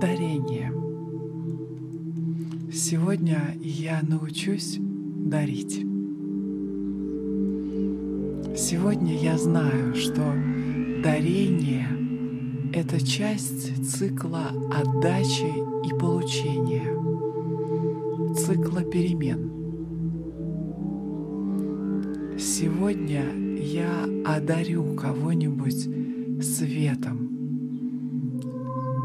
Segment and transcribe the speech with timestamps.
[0.00, 0.72] Дарение.
[2.72, 5.84] Сегодня я научусь дарить.
[8.56, 10.22] Сегодня я знаю, что
[11.02, 11.88] дарение—
[12.72, 15.52] это часть цикла отдачи
[15.84, 16.94] и получения,
[18.36, 19.50] цикла перемен.
[22.38, 23.24] Сегодня
[23.56, 25.88] я одарю кого-нибудь
[26.40, 27.37] светом.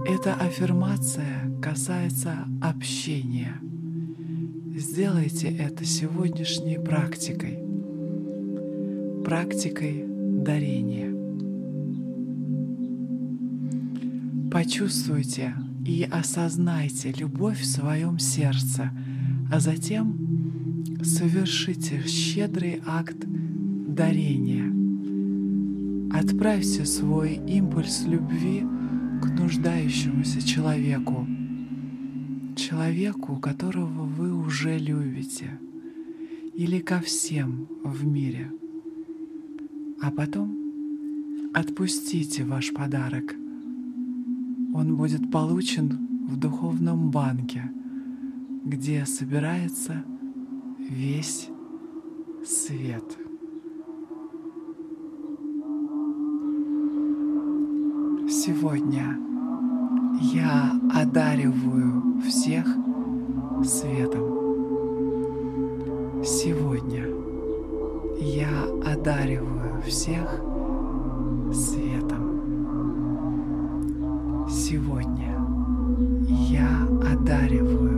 [0.06, 3.56] Эта аффирмация касается общения.
[4.76, 7.60] Сделайте это сегодняшней практикой
[9.24, 10.04] практикой
[10.44, 11.10] дарения.
[14.52, 18.92] Почувствуйте и осознайте любовь в своем сердце,
[19.50, 23.18] а затем совершите щедрый акт
[23.88, 24.70] дарения.
[26.14, 28.64] Отправьте свой импульс любви
[29.24, 31.28] к нуждающемуся человеку,
[32.56, 35.60] человеку, которого вы уже любите,
[36.54, 38.52] или ко всем в мире–
[40.04, 40.54] а потом
[41.54, 43.34] отпустите ваш подарок.
[44.74, 47.72] Он будет получен в духовном банке,
[48.66, 50.04] где собирается
[50.78, 51.48] весь
[52.46, 53.18] свет.
[58.46, 59.18] Сегодня
[60.20, 62.66] я одариваю всех
[63.64, 64.26] светом.
[66.26, 67.06] Сегодня
[68.20, 70.42] я одариваю всех
[71.54, 72.24] светом.
[74.52, 75.40] Сегодня
[76.28, 77.93] я одариваю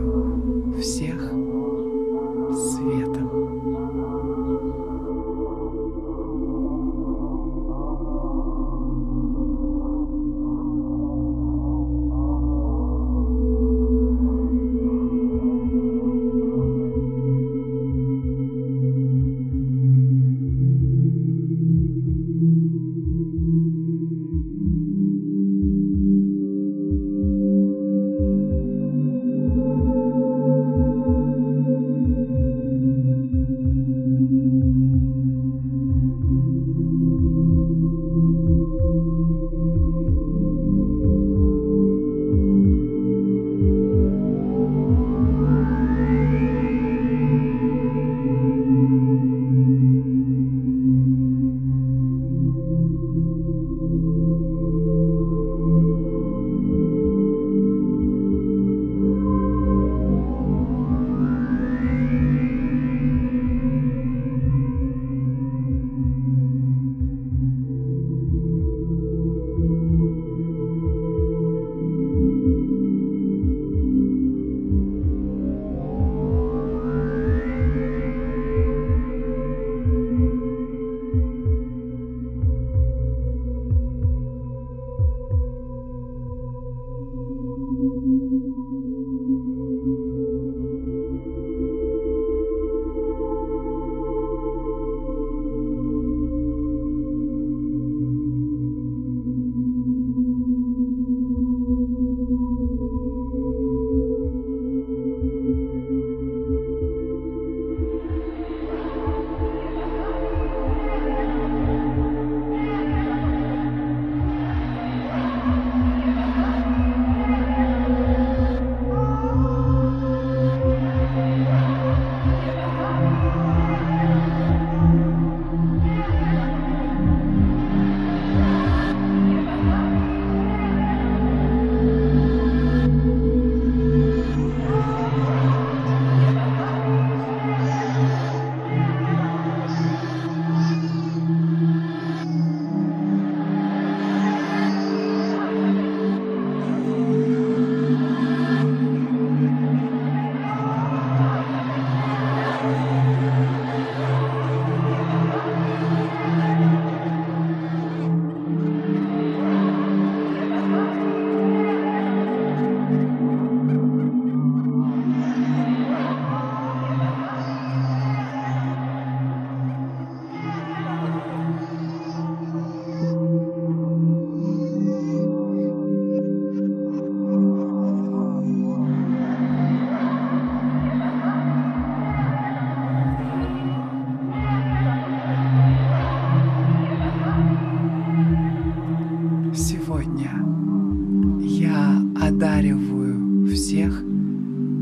[193.76, 193.92] всех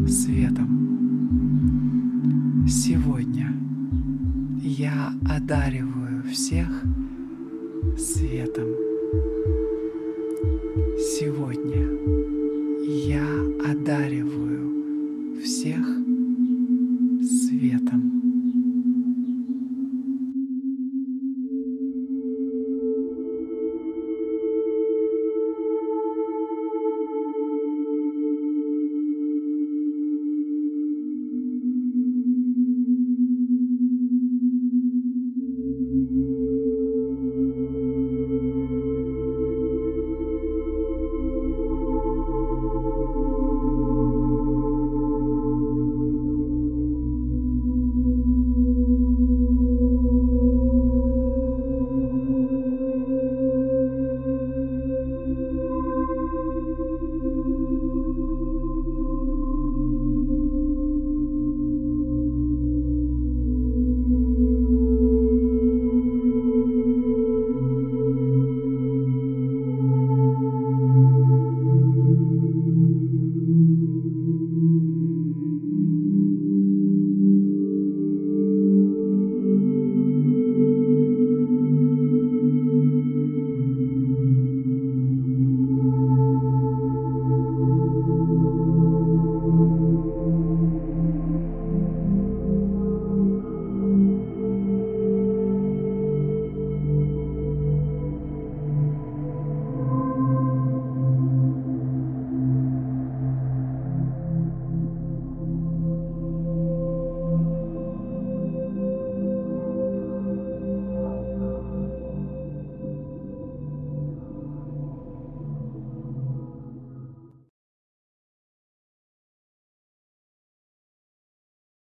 [0.09, 0.69] светом.
[2.69, 3.53] Сегодня
[4.63, 6.69] я одариваю всех
[7.99, 8.69] светом.
[10.97, 11.89] Сегодня
[12.87, 13.27] я
[13.69, 14.34] одариваю